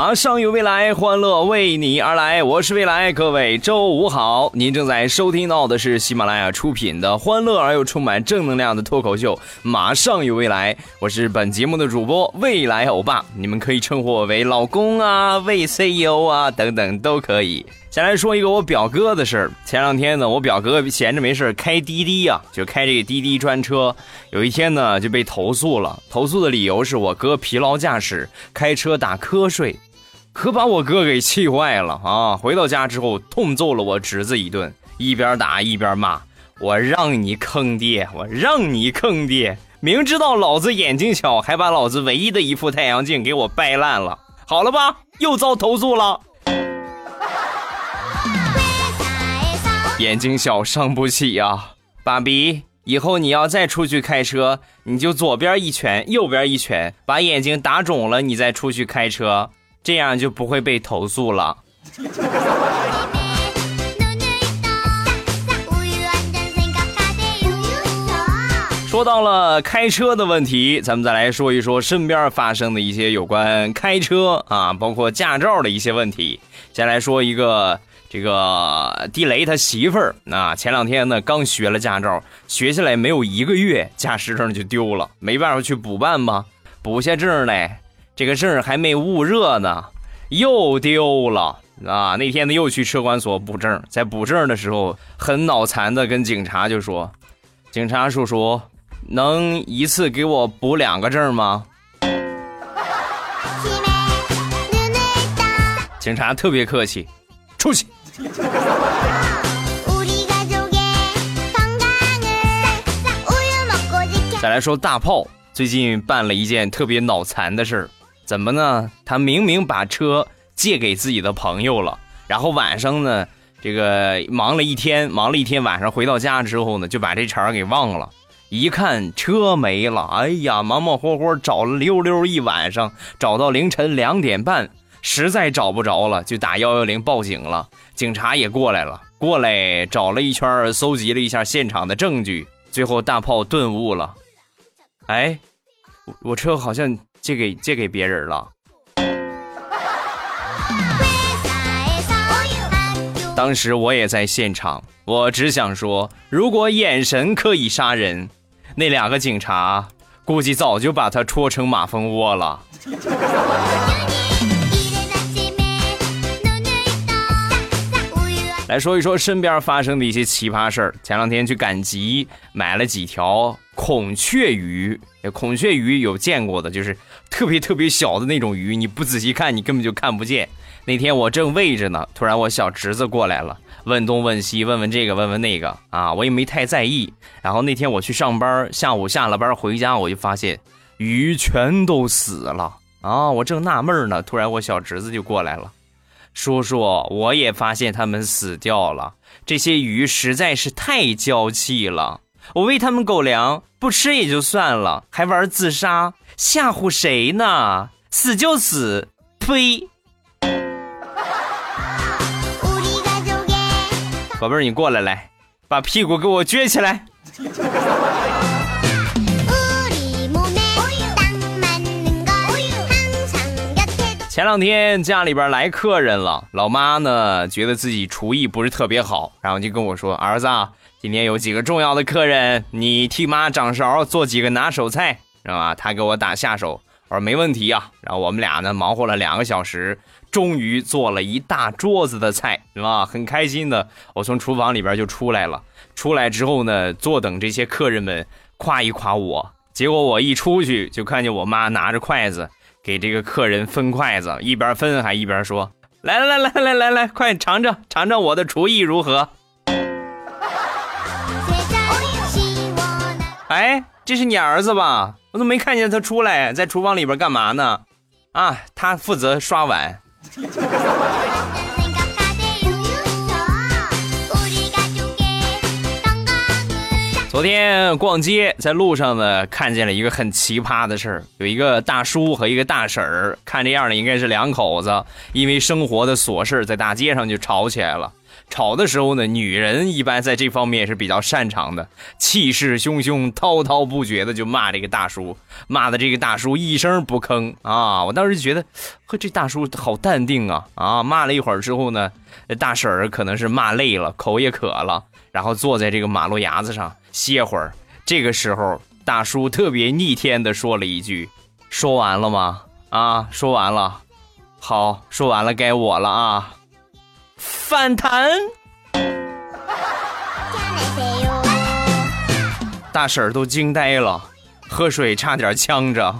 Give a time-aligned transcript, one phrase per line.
[0.00, 2.42] 马上有未来，欢乐为你而来。
[2.42, 4.50] 我是未来，各位周五好。
[4.54, 10.72] 您正在收听到的是喜马拉雅出品的欢乐而又充满正能量的脱口秀《马上有未来》。
[11.00, 17.66] 我是本节目的主播未来欧巴，你们可以称呼我为老公啊、为 CEO 啊等等都可以。
[17.90, 19.50] 先来说一个我表哥的事儿。
[19.66, 23.94] 前两天呢，我表哥闲着没事开滴滴呀，就开这个滴滴专车。
[24.30, 26.02] 有一天呢，就被投诉了。
[26.08, 29.76] 投诉的理由是我哥疲劳驾驶，开车打瞌睡。
[30.32, 32.36] 可把我哥给气坏了啊！
[32.36, 36.22] 回到家之后，痛揍了我侄子一顿，一边打一边骂
[36.60, 39.58] ：“我让你坑爹，我让你坑爹！
[39.80, 44.18] 明知道老子眼睛小，还把老子唯一的一副太阳镜给我掰烂了。
[44.46, 46.20] 好了吧，又遭投诉了。
[49.98, 51.72] 眼睛小伤不起呀，
[52.04, 59.50] 爸比，以后你要再出去开车，你就左边一拳，右边一拳，把眼睛打肿了，你再出去开车。”
[59.82, 61.56] 这样就不会被投诉了。
[68.88, 76.40] 说到了开车的问题，咱们再来说一说身边发生的一些有关开车啊，包括驾照的一些问题。
[76.72, 86.44] 先来说一个，这个地雷他媳妇儿啊，前两天呢刚学了驾照，学下来没有一个月，驾驶证就丢了，没办法去补办吧，
[86.82, 87.80] 补下证来。
[88.16, 89.84] 这个证还没捂热呢，
[90.28, 92.16] 又丢了啊！
[92.16, 97.10] 那天呢又去车管所补证，在补证的时候很脑残的跟警察就说
[97.72, 98.60] ：“警察叔叔，
[99.08, 101.64] 能一次给我补两个证吗？”
[105.98, 107.08] 警察特别客气，
[107.56, 107.86] 出去。
[114.42, 117.88] 再来说大炮，最近办了一件特别脑残的事儿。
[118.30, 118.92] 怎么呢？
[119.04, 120.24] 他明明把车
[120.54, 121.98] 借给自己的朋友了，
[122.28, 123.26] 然后晚上呢，
[123.60, 128.08] 这个忙了一天，忙了一天，晚上回到家之后呢，就把这茬给忘了。
[128.48, 134.70] 一看车没了，哎呀，忙忙活活找了溜溜一晚上，找到凌晨两点半，
[135.02, 137.68] 实在找不着了，就打幺幺零报警了。
[137.96, 144.14] 警察也过来了，过来找了一圈，搜集了一下现场的证据，最后大炮顿悟了，
[145.08, 145.36] 哎，
[146.22, 146.96] 我车好像。
[147.20, 148.48] 借给借给别人了。
[153.36, 158.28] 当时我也在现场，我只想说，如果眼神可以杀人，
[158.74, 159.88] 那两个警察
[160.24, 162.60] 估计早就把他戳成马蜂窝了。
[168.70, 170.94] 来说一说身边发生的一些奇葩事儿。
[171.02, 174.98] 前两天去赶集，买了几条孔雀鱼。
[175.32, 176.96] 孔雀鱼有见过的，就是
[177.28, 180.48] 特别特别小的那种鱼，你不仔细看，你根本就看不见。
[180.84, 187.12] 那天我正喂着呢，突然我小侄子过来了，问东问西，问问这个，问问那个啊，我也没太在意。
[187.42, 190.60] 然后那天我去上班，下午下了班回家，我就发现
[190.98, 193.32] 鱼全都死了啊！
[193.32, 195.72] 我正纳闷呢，突然我小侄子就过来了。
[196.32, 196.80] 叔叔，
[197.10, 199.14] 我也发现他们死掉了。
[199.44, 202.20] 这些鱼实在是太娇气了，
[202.54, 207.90] 我喂他们狗粮不吃也就算了，还玩自杀，吓唬谁呢？
[208.10, 209.08] 死就死，
[209.38, 209.88] 呸！
[214.40, 215.30] 宝贝儿，你过来来，
[215.68, 217.06] 把屁股给我撅起来。
[224.40, 230.48] 前两天家里边来客人了，老妈呢觉得自己厨艺不是特别好，然后就跟我说：“儿子，
[230.98, 237.90] 今天有几个重要的客人，你替妈掌勺做几个拿手菜，是吧？”他给我打下手，我说没问题啊。
[238.00, 239.98] 然后我们俩呢忙活了两个小时，
[240.30, 243.04] 终于做了一大桌子的菜，是吧？
[243.04, 245.62] 很开心的，我从厨房里边就出来了。
[245.94, 248.26] 出来之后呢，坐等这些客人们
[248.56, 249.52] 夸一夸我。
[249.74, 252.48] 结果我一出去，就看见我妈拿着筷子。
[252.82, 255.70] 给这个客人分筷子，一边分还一边说
[256.02, 259.28] ：“来来来来来来来，快尝尝尝尝我的厨艺如何？”
[263.48, 265.14] 哎，这是你儿子吧？
[265.32, 267.80] 我怎么没看见他出来，在厨房里边干嘛呢？
[268.32, 270.00] 啊，他负责刷碗。
[277.30, 281.22] 昨天逛街，在路上呢，看见了一个很奇葩的事儿。
[281.38, 288.12] 有一个大叔和一个大婶儿，看这样的，应该是两口子，因为生活的琐事，在大街上就吵起来了。
[288.50, 291.88] 吵的时候呢，女人一般在这方面是比较擅长的，
[292.18, 295.36] 气势汹汹、滔滔不绝的就骂这个大叔，
[295.68, 298.04] 骂的这个大叔一声不吭啊。
[298.04, 298.62] 我当时觉得，
[299.06, 301.02] 呵，这大叔好淡定啊啊！
[301.02, 302.10] 骂了一会儿之后呢，
[302.58, 306.92] 大婶儿可能是骂累了，口也渴了，然后坐在这个马路牙子上。
[307.12, 307.72] 歇会儿，
[308.04, 311.28] 这个时候大叔特别逆天的说了一句
[311.70, 312.62] ：“说完了吗？
[312.90, 314.00] 啊，说完了，
[314.58, 316.54] 好，说完了，该我了啊！”
[317.42, 318.30] 反弹，
[322.92, 324.22] 大婶儿都惊呆了，
[324.68, 326.14] 喝水差点呛着。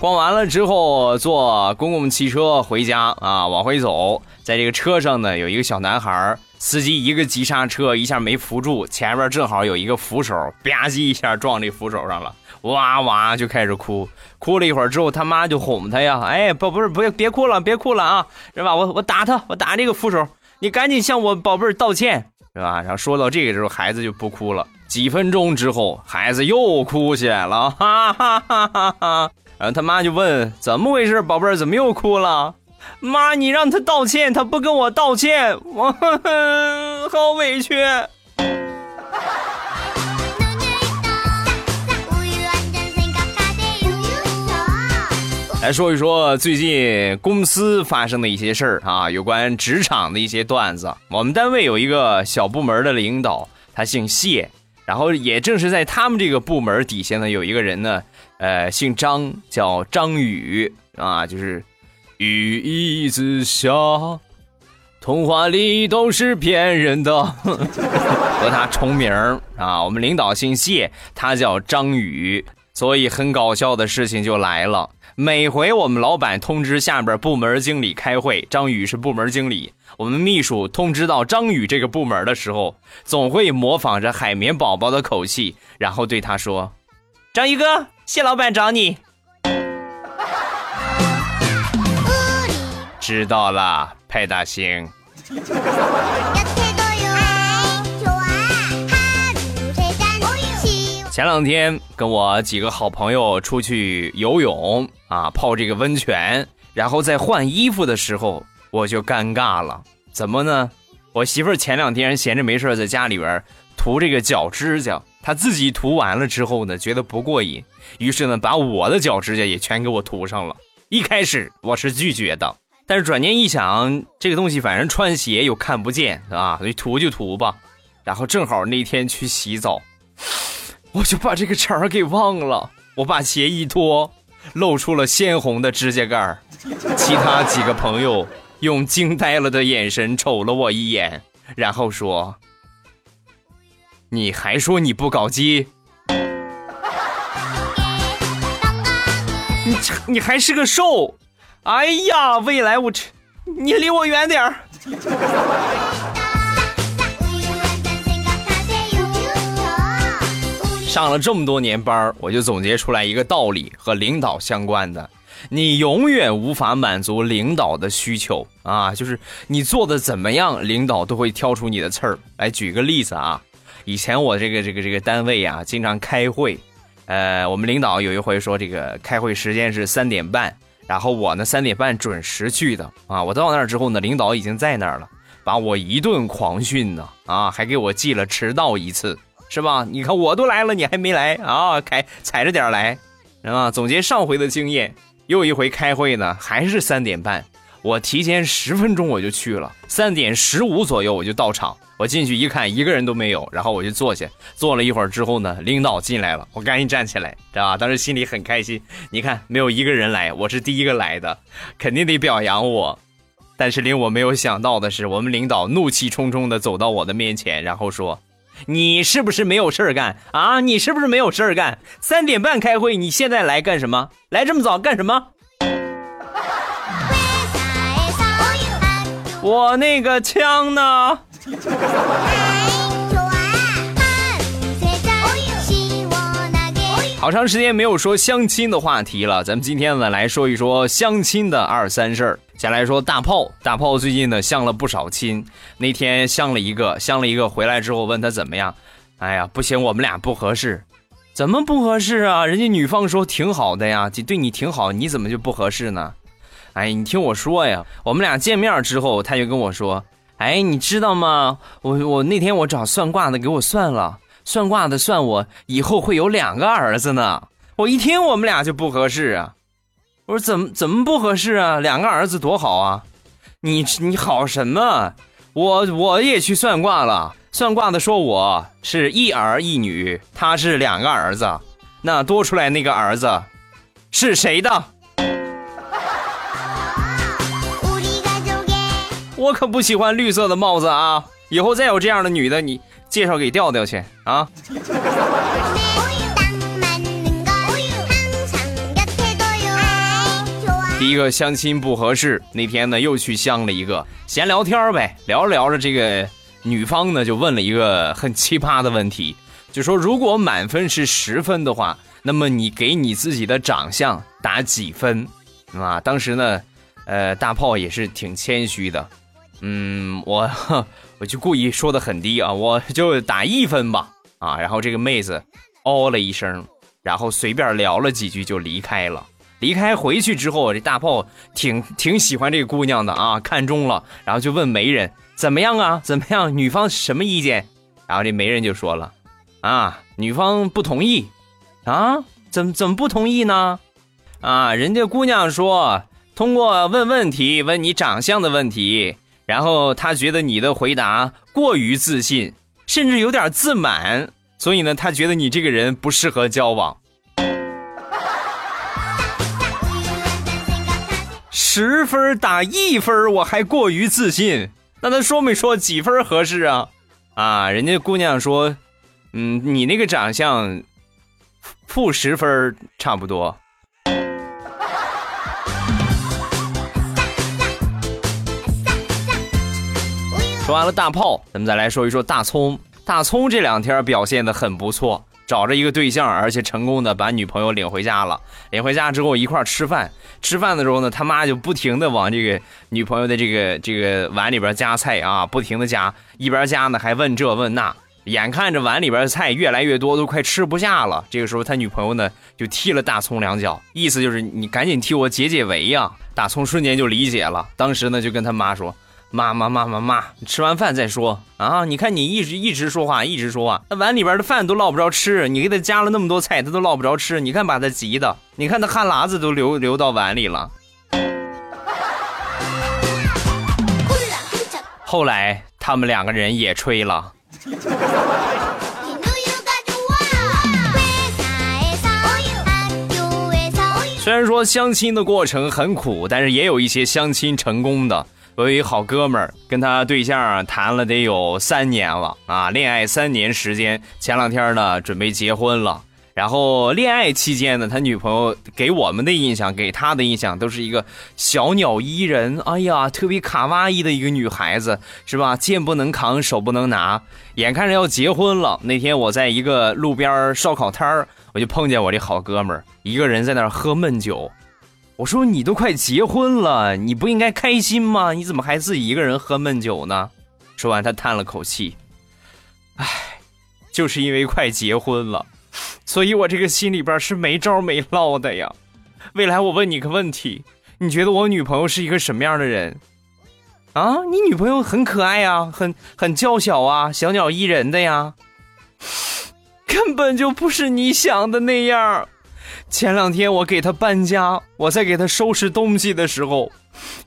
[0.00, 10.34] 逛完了之后，坐公共汽车回家啊，往回走，在这个车上呢，有一个小男孩，司机一个急刹车，一下没扶住，前面正好有一个扶手，
[10.64, 12.34] 吧唧一下撞这扶手上了，
[12.64, 14.08] 哇哇就开始哭，
[14.38, 18.74] 哭了一会儿之后，他妈就哄他呀，哎，不不是，不要别哭了，别哭了啊，是吧？
[18.74, 20.26] 我我打他，我打这个扶手，
[20.60, 22.80] 你赶紧向我宝贝儿道歉，是吧？
[22.80, 24.66] 然后说到这个时候，孩子就不哭了。
[24.88, 29.30] 几分钟之后，孩子又哭起来了， 哈哈哈哈哈。
[29.58, 32.54] 然后他妈就问怎么回事，宝贝儿怎么又哭了？
[33.00, 35.92] 妈，你让他道歉，他不跟我道歉，我
[37.10, 37.74] 好委屈。
[45.64, 50.94] 来说一说最近公司发生的一些事儿啊，有关职场的一些段子。
[51.08, 54.50] 我们单位有一个小部门的领导，他姓谢，
[54.84, 58.02] 然后也正是在他们这个部门底下呢，有一个人呢。
[58.36, 61.64] 呃，姓张，叫张宇啊，就是
[62.18, 63.70] 雨一直下，
[65.00, 69.10] 童话里都是骗人的， 和他重名
[69.56, 69.82] 啊。
[69.82, 72.44] 我们领导姓谢，他叫张宇，
[72.74, 74.90] 所以很搞笑的事情就来了。
[75.16, 82.74] 每回我们老板通知下边部门经理开会，张宇是部门经理，我们秘书通知到张宇这个部门的时候，
[83.04, 86.72] 总会模仿着海绵宝宝的口气，然后对他说
[87.32, 88.98] ：“章鱼哥。”谢老板找你，
[93.00, 94.86] 知道了，派大星。
[101.14, 109.80] 前两天跟我几个好朋友出去游泳啊，泡这个温泉，然后在换衣服的时候，我就尴尬了。
[110.10, 110.68] 怎么呢？
[111.12, 113.40] 我媳妇儿前两天闲着没事在家里边
[113.76, 115.00] 涂这个脚指甲。
[115.22, 117.62] 她自己涂完了之后呢，觉得不过瘾，
[117.98, 120.56] 于是呢，把我的脚指甲也全给我涂上了。
[120.88, 122.56] 一开始我是拒绝的，
[122.88, 126.56] 但是转念一想，这个东西反正穿鞋又看不见，是吧？
[126.58, 127.54] 所以涂就涂吧。
[128.02, 129.80] 然后正好那天去洗澡，
[130.94, 132.70] 我就把这个茬儿给忘了。
[132.96, 134.12] 我把鞋一脱，
[134.52, 136.38] 露出了鲜红的指甲盖儿。
[136.96, 138.26] 其他几个朋友
[138.60, 141.20] 用惊呆了的眼神瞅了我一眼，
[141.56, 142.36] 然后说。
[144.10, 145.66] 你还说你不搞基？
[149.66, 149.76] 你
[150.06, 151.18] 你还是个瘦？
[151.64, 153.02] 哎呀，未来我这，
[153.44, 154.54] 你离我远点儿。
[160.94, 165.10] 上了这么多年班我就总结出来一个道理，和领导相关的：
[165.48, 168.94] 你永远无法满足领导的需求啊！
[168.94, 172.16] 就是你做的怎么样，领导都会挑出你的刺儿。
[172.36, 173.42] 来举个例子啊。
[173.84, 176.56] 以前我这个这个这个单位啊，经常开会，
[177.06, 185.08] 呃，我们领导有一回说这个开会时间是三点半，然后我呢三点半准时去的啊，我到那儿之后呢，领导已经在那儿了，
[185.42, 189.86] 把我一顿狂训呢，啊，还给我记了迟到一次，是吧？
[189.90, 191.80] 你看我都来了，你还没来啊？
[191.80, 192.98] 开踩着点来，
[193.42, 193.70] 是吧？
[193.70, 194.94] 总结上回的经验，
[195.26, 197.44] 又一回开会呢，还是三点半，
[197.82, 201.76] 我提前十分钟我就去了，三点十五左右我就到场。
[201.96, 207.76] 我进去一看，一个人都没有，然后我就坐下，坐了一会儿之后呢，领导进来了，我赶紧站起来，知道吧？
[207.76, 211.38] 当时心里很开心，你看没有一个人来，我是第一个来的，
[211.78, 212.98] 肯定得表扬我。
[213.56, 218.20] 但是令我没有想到的是，我们领导怒气冲冲的走到我的面前，然后说
[218.66, 220.60] ：“你是不是没有事儿干啊？
[220.60, 221.78] 你是不是没有事儿干？
[222.00, 224.10] 三点半开会，你现在来干什么？
[224.30, 225.28] 来这么早干什么？”
[229.42, 231.18] 我那个枪呢？
[237.20, 242.38] 好长时间没有说相亲的话题了，咱们今天呢来说一说相亲的二三事儿。
[242.56, 245.44] 先来说大炮，大炮最近呢相了不少亲，
[245.76, 248.74] 那天相了一个，相了一个回来之后问他怎么样，
[249.18, 250.84] 哎呀不行，我们俩不合适，
[251.34, 252.46] 怎么不合适啊？
[252.46, 256.14] 人家女方说挺好的呀，对你挺好，你怎么就不合适呢？
[256.74, 260.04] 哎，你听我说呀，我们俩见面之后，他就跟我说，
[260.38, 261.58] 哎，你知道吗？
[261.82, 264.18] 我我那天我找算卦的给我算了。
[264.46, 269.54] 算卦的算我以后会有两个儿子呢，我一听我们俩就不合适啊！
[270.26, 271.80] 我说怎么怎么不合适啊？
[271.80, 273.02] 两个儿子多好啊！
[273.60, 275.12] 你你好什么？
[275.52, 281.60] 我我也去算卦了，算卦的说我是一儿一女，他是两个儿子，
[282.02, 283.42] 那多出来那个儿子
[284.10, 284.84] 是谁的？
[289.36, 291.24] 我可不喜欢绿色的帽子啊！
[291.50, 292.80] 以后再有这样的女的，你。
[293.06, 294.48] 介绍给调调去啊！
[301.04, 306.26] 第一个相亲不合适，那天呢又去相了一个，闲聊天呗，聊着聊着，这个
[306.62, 309.36] 女方呢就问了一个很奇葩的问题，
[309.70, 315.28] 就说如果满分是十分的话，那么你给你自己的长相打几分？
[315.74, 316.62] 啊，当时呢，
[317.04, 319.06] 呃，大炮也是挺谦虚的。
[319.60, 320.50] 嗯，我
[321.18, 324.08] 我就故意说的很低啊，我就打一分吧
[324.38, 324.56] 啊。
[324.58, 325.44] 然后这个妹子
[325.84, 326.66] 哦了一声，
[327.02, 329.22] 然后随便聊了几句就离开了。
[329.60, 336.00] 离开回去之后，这大炮挺挺喜欢这个姑娘的啊，看中了，然后就问媒人怎么样啊？
[336.04, 336.56] 怎么样？
[336.56, 337.66] 女方什么意见？
[338.06, 339.12] 然后这媒人就说了
[339.60, 341.26] 啊，女方不同意
[341.84, 342.24] 啊？
[342.50, 343.80] 怎么怎么不同意呢？
[344.40, 346.02] 啊，人家姑娘说
[346.34, 349.16] 通过问问题问你长相的问题。
[349.46, 352.54] 然后他觉得你的回答过于自信，
[352.86, 356.96] 甚至有点自满，所以呢，他觉得你这个人不适合交往。
[361.56, 364.70] 十分打一分，我还过于自信，
[365.00, 366.88] 那他说没说几分合适啊？
[367.34, 368.76] 啊，人家姑娘说，
[369.32, 370.82] 嗯，你那个长相，
[371.86, 373.56] 负十分差不多。
[380.66, 382.76] 说完了大炮，咱们再来说一说大葱。
[383.04, 388.40] 大葱这两天表现的很不错，找着一个对象，而且成功的把女朋友领回家了。
[388.70, 390.10] 领回家之后一块吃饭，
[390.40, 401.24] 吃饭的时候呢，他妈就不停的往这个女朋友的这个这个碗里边夹菜啊，不停的夹，一边夹呢还问这问那，眼看着碗里边的菜越来越多，都快吃不下了。
[401.28, 406.10] 这个时候他女朋友呢就踢了大葱两脚，意思就是你赶紧替我解解围呀。
[406.34, 408.94] 大葱瞬间就理解了，当时呢就跟他妈说。
[409.34, 411.84] 妈妈妈妈妈，吃完饭再说啊！
[411.84, 417.40] 你看你一直一直说话，一直说话，那碗里边的饭都捞不着吃，你给他加了那么多菜，他都捞不着吃。
[417.40, 420.70] 你看把他急的，你看他汗喇子都流流到碗里了。
[425.04, 427.32] 后来他们两个人也吹了。
[434.20, 438.24] 虽然说相亲的过程很苦，但是也有一些相亲成功的。
[438.56, 446.00] 我有一好哥们儿，跟他对象谈了得有三年了啊，恋爱三年时间，前两天呢准备结婚了。
[446.34, 451.04] 然后恋爱期间呢，他女朋友给我们的印象，给他的印象都是一个
[451.36, 455.56] 小鸟依人，哎呀，特别卡哇伊的一个女孩子，是吧？
[455.56, 457.20] 剑不能扛，手不能拿。
[457.56, 464.50] 眼看着要结婚了，那天我在一个路边烧烤摊儿，我就碰见我这好哥们儿一个人在那儿喝闷酒。
[465.16, 468.32] 我说你都快结婚了，你不应该开心吗？
[468.32, 470.30] 你怎么还自己一个人喝闷酒呢？
[470.76, 471.96] 说完，他叹了口气，
[472.96, 473.06] 唉，
[473.92, 475.46] 就是因为快结婚了，
[476.04, 478.74] 所以我这个心里边是没招没落的呀。
[479.34, 480.64] 未来我问你个问题，
[480.98, 482.98] 你觉得我女朋友是一个什么样的人？
[483.92, 488.34] 啊，你女朋友很可爱呀，很很娇小啊，小鸟依人的呀，
[489.86, 492.28] 根本就不是你想的那样。
[492.94, 496.70] 前两天我给他搬家，我在给他收拾东西的时候，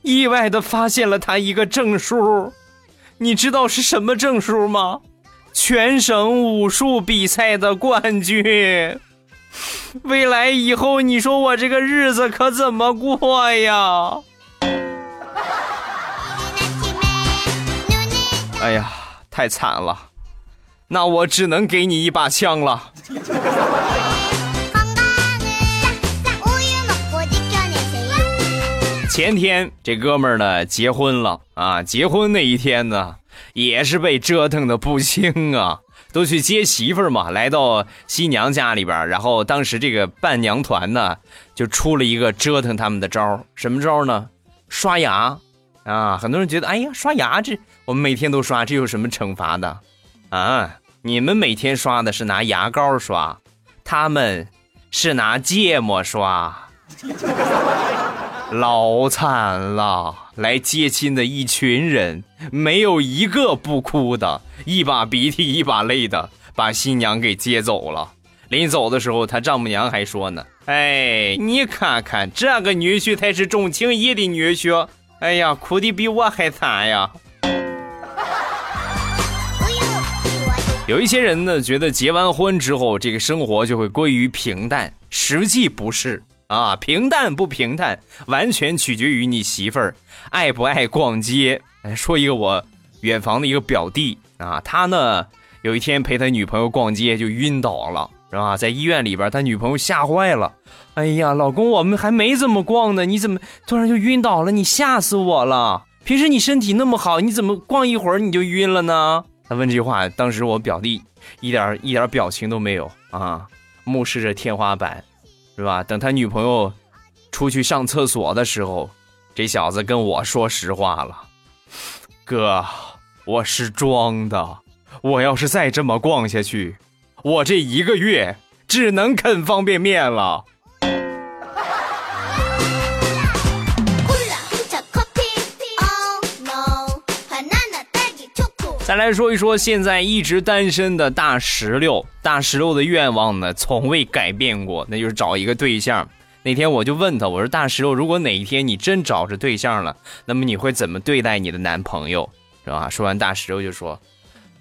[0.01, 2.53] 意外的发现了他一个证书，
[3.17, 5.01] 你知道是什么证书吗？
[5.51, 8.97] 全省武术比赛的冠军。
[10.03, 14.19] 未来以后，你说我这个日子可怎么过呀？
[18.61, 18.89] 哎呀，
[19.29, 20.11] 太惨了，
[20.87, 22.93] 那我只能给你一把枪了。
[29.17, 31.81] 前天这哥们儿呢结婚了啊！
[31.81, 33.15] 结婚那一天呢，
[33.53, 35.79] 也是被折腾的不轻啊，
[36.13, 41.17] 都去接媳妇儿嘛，来到新娘家里边然后当时这个伴娘团呢，
[41.55, 44.29] 就出了一个折腾他们的招什么招呢？
[44.69, 45.39] 刷牙
[45.83, 46.19] 啊！
[46.21, 49.79] 很多人觉得，哎呀，刷牙这我们每天都刷，这有什么惩罚的？
[50.29, 53.35] 啊，你们每天刷的是拿牙膏刷，
[53.83, 54.47] 他们
[54.91, 56.55] 是拿芥末刷，
[58.51, 60.15] 老惨了！
[60.35, 68.13] 来接亲的一群人，没有一个不哭的，一把鼻涕一把泪的把新娘给接走了。
[68.47, 74.87] 临走的时候，他丈母娘还说呢：“哎，你看看这个女婿才是重情义的女婿。
[75.19, 77.11] 哎呀，哭的比我还惨呀。”
[80.87, 86.75] 有一些人呢，觉得结完婚之后，这个生活就会归于平淡，实际不是啊。
[86.75, 89.95] 平淡不平淡，完全取决于你媳妇儿
[90.29, 91.61] 爱不爱逛街。
[91.95, 92.63] 说一个我
[93.01, 95.25] 远房的一个表弟啊，他呢
[95.61, 98.57] 有一天陪他女朋友逛街就晕倒了，是吧？
[98.57, 100.53] 在医院里边，他女朋友吓坏了。
[100.95, 104.51] 哎呀，老公，我们还没怎么逛呢，你怎么突然就晕倒了？
[104.51, 105.85] 你吓死我了！
[106.03, 109.23] 平时你身体那么好，你怎么逛一会儿你就晕了呢？
[109.47, 111.01] 他问这句话，当时我表弟
[111.39, 113.45] 一点一点表情都没有啊，
[113.83, 115.03] 目视着天花板，
[115.57, 115.83] 是吧？
[115.83, 116.71] 等他女朋友
[117.31, 118.91] 出去上厕所的时候，
[119.33, 121.23] 这小子跟我说实话了
[122.23, 122.63] ：“哥，
[123.25, 124.59] 我是装的，
[125.01, 126.77] 我要是再这么逛下去，
[127.23, 128.37] 我这一个月
[128.67, 130.45] 只能啃方便面了。”
[138.87, 146.07] 再来说一说现在一直单身的大石榴，大石榴的愿望呢从未改变过，那就是找一个对象。
[146.41, 152.29] 那天我就问他，我说大石榴，如果哪一天你真找着对象了，那么你会怎么对待你的男朋友，
[152.63, 152.89] 是吧？
[152.89, 153.99] 说完，大石榴就说，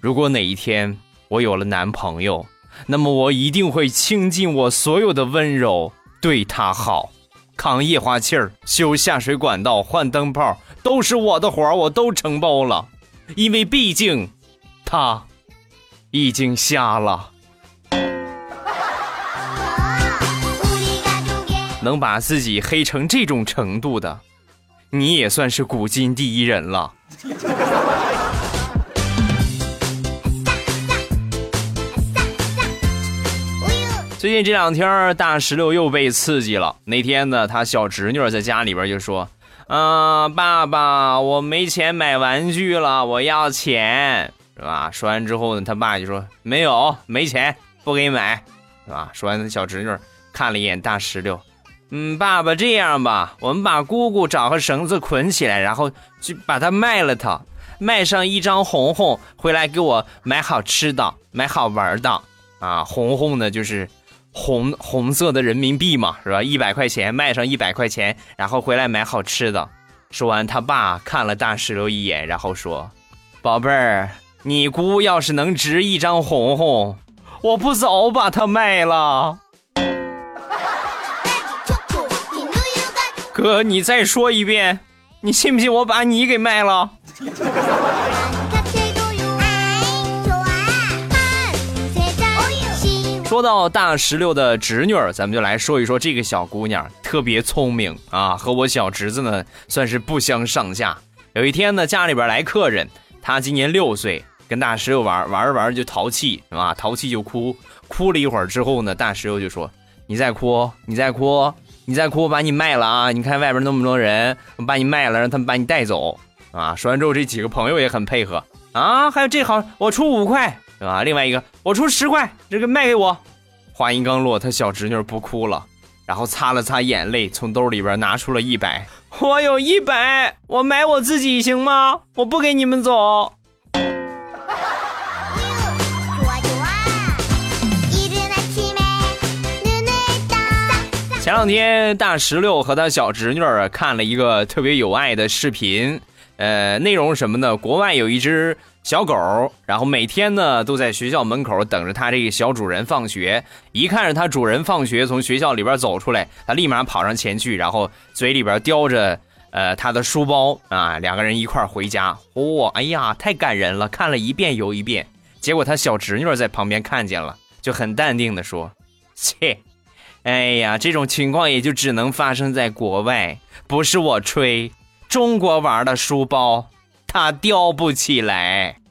[0.01, 0.97] 如果哪一天
[1.29, 2.45] 我有了男朋友，
[2.85, 7.13] 那么我一定会倾尽我所有的温柔对他好，
[7.55, 12.85] 扛液化气儿、修下水管道、换灯泡，都是我的活儿，我都承包了。
[13.35, 14.29] 因为毕竟，
[14.85, 15.23] 他
[16.11, 17.31] 已经瞎了。
[21.81, 24.19] 能把自己黑成这种程度的，
[24.89, 26.93] 你也算是古今第一人了。
[34.17, 36.75] 最近这两天，大石榴又被刺激了。
[36.85, 39.29] 那天呢，他小侄女在家里边就说。
[39.67, 44.89] 啊，爸爸，我没钱买玩具了，我要钱，是吧？
[44.93, 47.53] 说完之后呢，他爸就说没有，没钱，
[47.83, 48.41] 不给你买，
[48.85, 49.09] 是吧？
[49.11, 49.93] 说完，小侄女
[50.31, 51.37] 看了一眼大石榴，
[51.89, 57.41] 嗯，爸爸这样吧，我们把姑姑找个绳子捆起来，然后去把它卖了，它
[57.77, 62.21] 卖上一张红红，回来给我买好吃的，买好玩的，
[62.59, 63.89] 啊，红红呢就是。
[64.37, 66.43] 红红色的人民币嘛，是吧？
[66.43, 69.67] 一百块钱卖上一百块钱，然后回来买好吃的。
[70.11, 72.89] 说完，他爸看了大石榴一眼，然后说
[73.41, 74.11] ：“宝贝儿，
[74.43, 76.95] 你姑要是能值一张红红，
[77.41, 79.39] 我不早把它卖了。”
[83.33, 84.79] 哥，你再说一遍，
[85.21, 86.91] 你信不信我把你给卖了？
[93.27, 100.97] 说到大石榴的侄女儿，咱们就来说一说这个小姑娘，特别聪明啊，和我小侄子呢算是不相上下。
[101.33, 102.87] 有一天呢，家里边来客人，
[103.21, 106.73] 她今年六岁，跟大石榴玩玩着玩着就淘气，是吧？
[106.73, 107.53] 淘气就哭，
[107.89, 109.69] 哭了一会儿之后呢，大石榴就说
[110.07, 113.11] ：“你再哭，你再哭，你再哭，我把你卖了啊！
[113.11, 116.17] 你看外边那么多人，我把你卖了，让他们把你带走
[116.51, 120.57] 啊！”说完之后，这几个朋友也很配合啊，还有这好，我出五块。
[120.79, 121.03] 对吧？
[121.03, 123.17] 另外一个，我出十块，这个卖给我。
[123.73, 125.65] 话音刚落，他小侄女不哭了，
[126.05, 128.85] 然后擦了擦眼泪，从兜里边拿出了一百。
[129.19, 132.01] 我有一百，我买我自己行吗？
[132.15, 133.33] 我不给你们走。
[141.21, 145.99] 前两天，大石榴和他小侄女看了一个特别有爱的视频，
[146.37, 147.57] 呃，内容什么呢？
[147.57, 148.55] 国外有一只。
[148.87, 153.43] 小狗，然后每天呢都在学校门口等着它这个小主人放学。
[153.73, 159.19] 一看着它主人放学从学校里边走出来，它立马跑上前去，然后嘴里边叼着
[159.51, 162.17] 呃它的书包啊，两个人一块回家。
[162.33, 165.05] 嚯，哎呀，太感人了，看了一遍又一遍。
[165.41, 168.71] 结果他小侄女在旁边看见了，就很淡定的说
[169.15, 169.59] ：“切，
[170.23, 174.71] 哎呀，这种情况也就只能发生在国外， 不是我吹，
[175.09, 176.69] 中国玩的书包。”
[177.07, 178.86] 他吊不起来。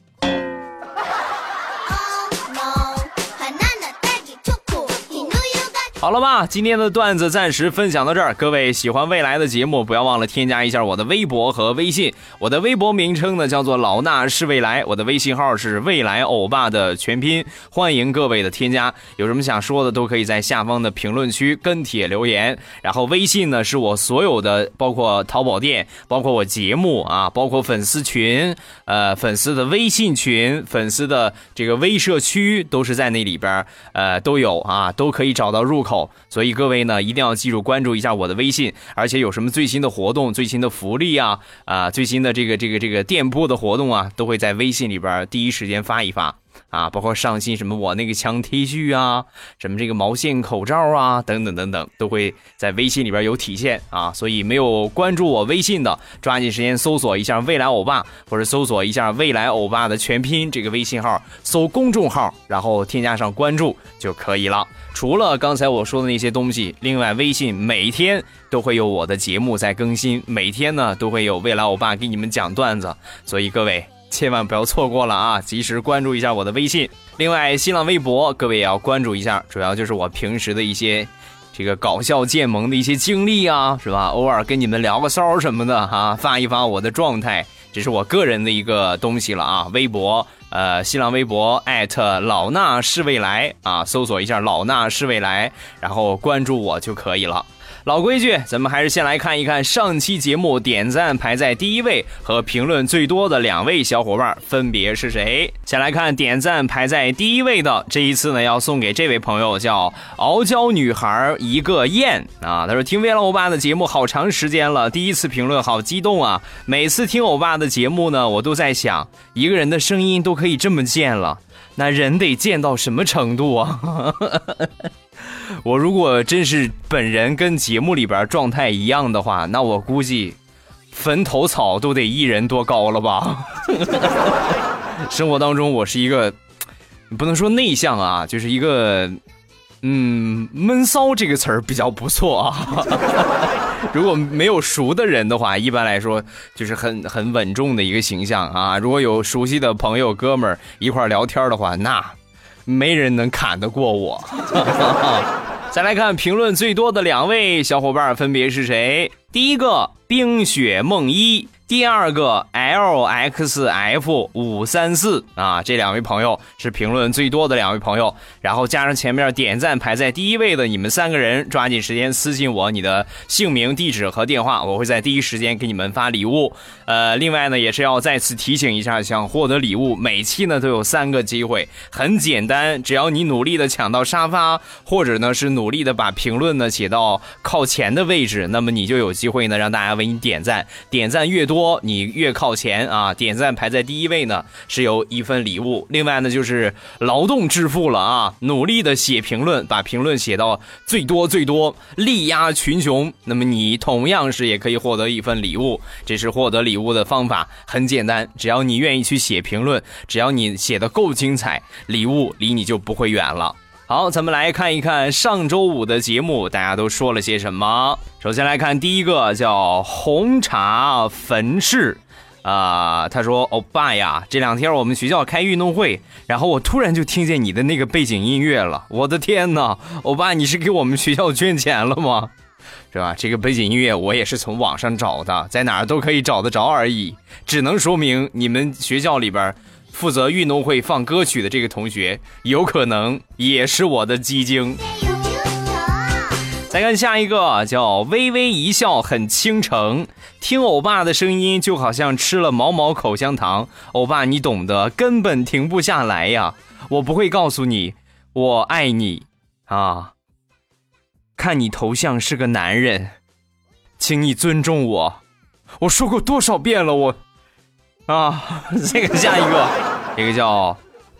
[6.07, 8.33] 好了吧，今天的段子暂时分享到这儿。
[8.33, 12.13] 各位喜欢未来的节目，不要忘了添加一下我的微博和微信。
[12.39, 17.43] 我的微博名称呢叫做老衲是未来，我的微信号是未来欧巴的全拼。
[17.69, 22.57] 欢迎各位的添加，有什么想说的都可以在下方的评论区跟帖留言。
[22.81, 35.83] 然后微信呢是我所有的，包括淘宝店，包括我节目啊，包括粉丝群，呃，粉丝的微信群，粉丝的这个微社区都是在那里边，呃，都有啊，都可以找到入。
[35.87, 35.96] 口，
[36.29, 46.37] 所以各位呢一定要记住关注一下我的微信，而且有什么最新的活动、最新的福利啊啊，最新的这个这个这个店铺的活动啊，都会在微信里边第一时间发一发。
[46.69, 49.25] 啊，包括上新什么我那个枪 T 恤啊，
[49.57, 54.11] 什么这个毛线口罩啊，等等等等，都会在微信里边有体现啊。
[54.13, 64.67] 所以没有关注我微信的，抓紧时间搜索一下未来欧巴，或者搜索一下未来欧巴的全拼这个微信号，搜公众号，然后添加上关注就可以了。
[64.93, 73.96] 除了刚才我说的那些东西，另外微信每天都会有我的节目在更新，每天呢都会有未来欧巴给你们讲段子，所以各位。
[74.09, 75.41] 千万不要错过了啊！
[75.41, 81.07] 及时关注一下我的微信，另外新浪微博各位也要关注一下，主要就是我平时的一些
[81.53, 84.07] 这个搞笑建萌的一些经历啊， 是吧？
[84.07, 89.67] 偶尔跟你们聊个骚什么的哈，发一发我的状态，这是我个人的一个东西了啊。
[89.73, 97.45] 微博，呃，新浪微博艾特老衲是未来啊，搜索一下老衲是未来，然后关注我就可以了。
[97.87, 105.49] 老规矩，咱们还是先来看一看上期节目点赞排在第一位和评论最多的两位小伙伴分别是谁。
[105.65, 112.67] 先来看点赞排在第一位的，这一次呢要送给这位朋友，叫傲娇女孩一个燕啊。
[112.67, 116.41] 他说听未来欧巴的节目好长时间了，第一次评论好激动啊！
[116.65, 121.39] 每次听欧巴的节目呢，我都在想，一个人的声音都可以这么贱了，
[121.75, 123.79] 那人得贱到什么程度啊？
[125.63, 130.33] 我如果真是本人跟节目里边状态一样的话，那我估计
[130.91, 133.45] 坟头草都得一人多高了吧？
[135.09, 136.33] 生活当中我是一个
[137.17, 139.09] 不能说内向啊，就是一个
[139.83, 142.85] 嗯闷骚这个词儿比较不错啊。
[143.93, 146.21] 如果没有熟的人的话，一般来说
[146.55, 148.77] 就是很很稳重的一个形象啊。
[148.79, 152.03] 如果有熟悉的朋友哥们儿一块聊天的话，那。
[152.69, 154.21] 没人能砍得过我。
[155.71, 159.09] 再来看评论最多的两位小伙伴分别是谁？
[159.31, 161.47] 第一个冰雪梦一。
[161.67, 176.53] 第二个 L X F 五三四啊，这两位朋友是评论最多的两位朋友，然后加上前面点赞排在第一位的你们三个人，抓紧时间私信我你的姓名、地址和电话，我会在第一时间给你们发礼物。
[176.85, 191.56] 呃，另外呢，也是要再次提醒一下，想获得礼物，每期呢都有三个机会，很简单，只要你努力的抢到沙发，或者呢是努力的把评论呢写到靠前的位置，那么你就有机会呢让大家为你点赞，点赞越多。
[191.57, 195.87] 多你越靠前啊，点赞排在第一位呢，是有一份礼物。
[195.89, 203.11] 另外呢，就是劳动致富了啊，努力的写评论，把评论写到最多最多，力压群雄。
[203.23, 205.81] 那么你同样是也可以获得一份礼物。
[206.05, 213.55] 这是获得礼物的方法，很简单，只要你愿意去写评论，只要你写的够精彩，礼物离你就不会远了。
[213.89, 217.97] 好，咱们来看一看上周五的节目，大家都说了些什么。
[218.19, 221.97] 首先来看第一个，叫红茶坟市，
[222.41, 232.31] 啊，他说：“欧巴呀，这两天我们学校开运动会，然后我突然就听见你的那个背景音乐了，我的天哪，欧巴，你是给我们学校捐钱了吗？
[232.91, 233.15] 是吧？
[233.17, 239.55] 这个背景音乐我也是从网上找的，在哪儿都可以找得着而已，只能说明你们学校里边。”
[239.97, 244.77] 负责运动会放歌曲的这个同学，有可能也是我的鸡精。
[246.69, 250.05] 再看下一个，叫微微一笑很倾城，
[250.39, 253.67] 听欧巴的声音就好像吃了毛毛口香糖。
[253.93, 256.53] 欧巴，你懂得，根本停不下来呀！
[256.89, 257.95] 我不会告诉你，
[258.33, 259.23] 我爱你
[259.65, 260.13] 啊！
[261.35, 263.09] 看你头像是个男人，
[263.97, 265.21] 请你尊重我。
[265.79, 267.15] 我说过多少遍了，我。
[268.07, 269.67] 啊， 这个下一个，
[270.15, 270.75] 这个叫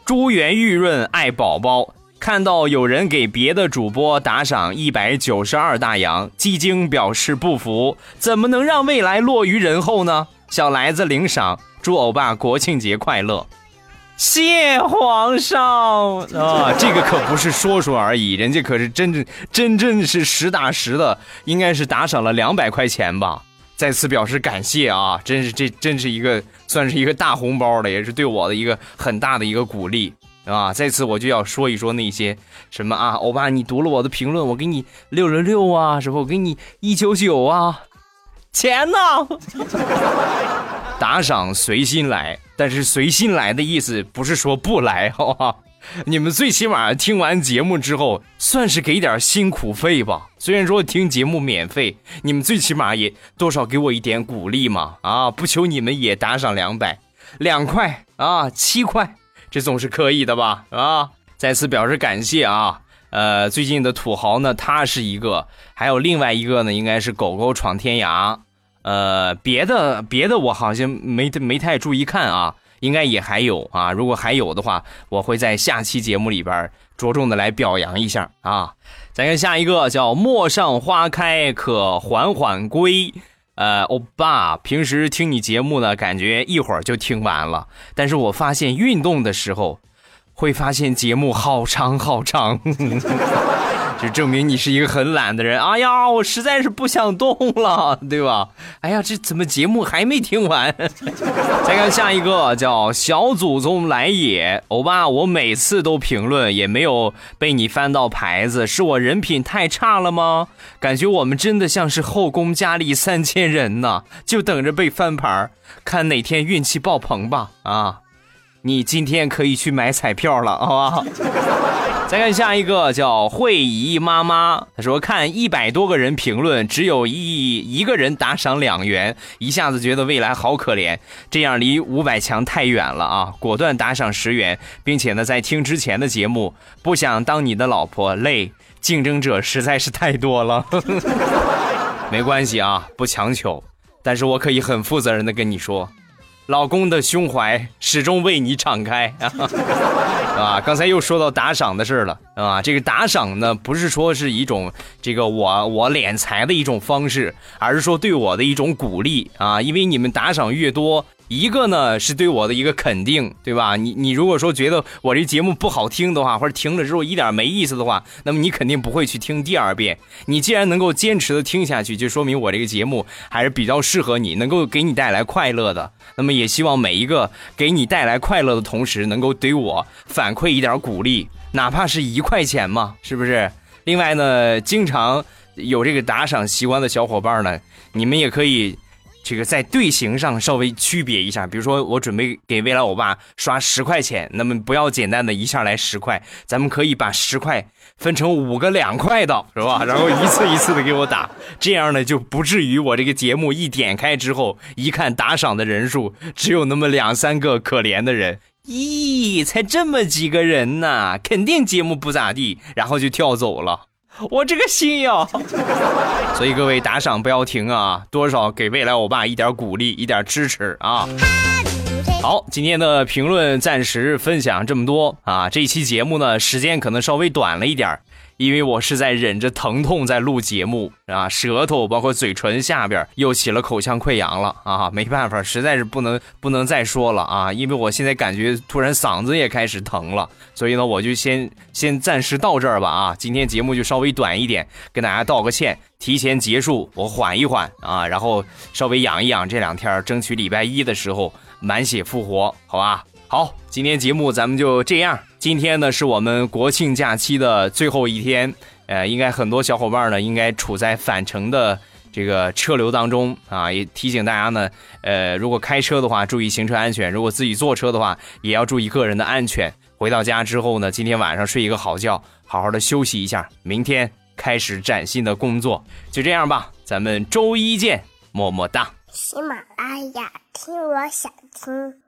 [0.06, 1.94] 珠圆玉润爱宝宝。
[2.20, 10.28] 看到有人给别的主播打赏一百九十二大洋，鸡精表示不服，怎么能让未来落于人后呢？
[10.50, 13.46] 小来子领赏，祝欧巴国庆节快乐，
[14.16, 16.74] 谢皇上啊！
[16.80, 23.44] 这个可不是说说而已，人家可是真正真正是实打实的，应该是打赏了两百块钱吧。
[23.78, 25.22] 再次表示感谢啊！
[25.24, 30.14] 真是这真是一个算是一个大红包了，也是对我的一个很大的一个鼓励。
[30.46, 30.72] 啊！
[30.72, 32.38] 再次我就要说一说那些
[32.72, 37.82] 什么啊，欧巴，你读了我的评论，我给你六六六啊，什么我给你一九九啊，
[38.54, 38.98] 钱呢？
[41.00, 45.54] 打赏随心来，但是随心来的意思不是说不来，好吧？
[46.06, 50.30] 你们最起码听完节目之后，算是给点辛苦费吧。
[50.38, 54.98] 虽然说听节目免费，你们最起码也多少给我一点鼓励嘛。
[55.02, 57.00] 啊，不求你们也打赏两百、
[57.40, 59.16] 两块啊、七块，
[59.50, 60.66] 这总是可以的吧？
[60.70, 62.82] 啊，再次表示感谢啊。
[63.10, 68.40] 呃，最近的土豪呢，他是一个，还有另外一个呢，应该是狗狗闯天涯。
[68.82, 72.56] 呃，别的别的我好像没没太注意看啊。
[72.80, 78.74] 应该也还有啊，如果还有的话，我会在下期节目里边着重的来表扬一下啊。
[79.14, 83.14] 再看下一个，叫“陌上花开可缓缓归”。
[83.56, 89.80] 呃，欧巴，平时听你节目呢，感觉一会儿就听完了，但是我发现运动的时候，
[90.34, 92.60] 会发现节目好长好长。
[94.02, 95.60] 就证明你是一个很懒的人。
[95.60, 98.50] 哎呀，我实在是不想动了，对吧？
[98.82, 100.74] 哎呀，这怎么节目还没听完？
[101.66, 104.64] 再看下一个，叫小祖宗来也。
[104.68, 110.48] 欧巴，我每次都评论，也没有被你翻到牌子，是我人品太差了吗？
[110.80, 115.50] 感觉我们真的像是后宫佳丽三千人呢，就等着被翻牌，
[115.84, 117.50] 看哪天运气爆棚吧。
[117.64, 118.02] 啊，
[118.68, 121.04] 你今天可以去买彩票了， 好吧？
[122.08, 124.66] 再看下一个，叫慧姨妈妈。
[124.78, 130.98] 她说：“看一百多个人评论，只有一一个人打赏两元，一下子觉得未来好可怜。
[131.30, 133.34] 这样离五百强太远了啊！
[133.40, 140.66] 果断打赏十元，并且呢，在听之前的节目，不想当你的老婆，累，竞争者实在是太多了。
[142.10, 143.62] 没关系啊，不强求。
[144.02, 145.90] 但是我可以很负责任的跟你说。”
[146.48, 149.28] 老公的胸怀始终为你敞开啊！
[150.40, 152.62] 啊，刚才又说到打赏的事了啊！
[152.62, 159.62] 这个打赏呢，不是说是一种这个我我敛财的一种方式，而是说对我的一种鼓励啊！
[159.62, 161.06] 因为你们打赏越多。
[161.28, 163.76] 一个呢是对我的一个肯定，对吧？
[163.76, 169.98] 你你如果说觉得我这节目不好听的话，或者听了之后一点没意思的话，那么你肯定不会去听第二遍。
[170.26, 175.92] 你既然能够坚持的听下去，就说明我这个节目还是比较适合你，能够给你带来快乐的。
[176.16, 183.52] 那么也希望每一个给你带来快乐的同时，能够对我反馈一点鼓励，哪怕是一块钱嘛，是不是？
[183.84, 185.24] 另外呢，经常
[185.56, 187.60] 有这个打赏习惯的小伙伴呢，
[187.92, 188.80] 你们也可以。
[189.30, 199.84] 这个在队形上稍微区别一下，比如说我准备给未来欧巴刷十块钱，那么不要简单的一下来十块，咱们可以把十块分成五个两块的，是吧？
[199.86, 213.88] 然后一次一次的给我打，这样呢就不至于我这个节目一点开之后，一看打赏的人数只有那么两三个可怜的人，咦，才这么几个人呐，肯定节目不咋地，然后就跳走了。
[214.32, 215.28] 我这个心呀，
[216.36, 221.08] 所以各位打赏不要停啊，多少给未来我爸一点鼓励，一点支持啊！
[222.22, 228.00] 好，今天的评论暂时分享这么多啊，这一期节目呢时间可能稍微短了一点
[228.38, 253.04] 因为我是在忍着疼痛在录节目啊，舌头包括嘴唇下边又起了口腔溃疡了啊，没办法，实在是不能不能再说了啊，因为我现在感觉突然嗓子也开始疼了，所以呢，我就先先暂时到这儿吧啊，今天节目就稍微短一点，跟大家道个歉，提前结束，我缓一缓啊，然后稍微养一养这两天，争取礼拜一的时候满血复活，好吧？
[253.30, 255.20] 好，今天节目咱们就这样。
[255.38, 258.54] 今天呢是我们国庆假期的最后一天，
[258.86, 261.78] 呃，应该很多小伙伴呢应该处在返程的
[262.10, 264.70] 这个车流当中啊，也提醒大家呢，
[265.02, 269.74] 呃，如果开车的话注意行车安全，如果自己坐车的话也要注意个人的安全。
[269.98, 275.84] 回到家之后呢，今天晚上睡一个好觉，好好的休息一下，明天开始崭新的工作。
[276.12, 278.90] 就这样吧，咱们周一见，么么哒。
[279.12, 282.07] 喜马拉雅，听我想听。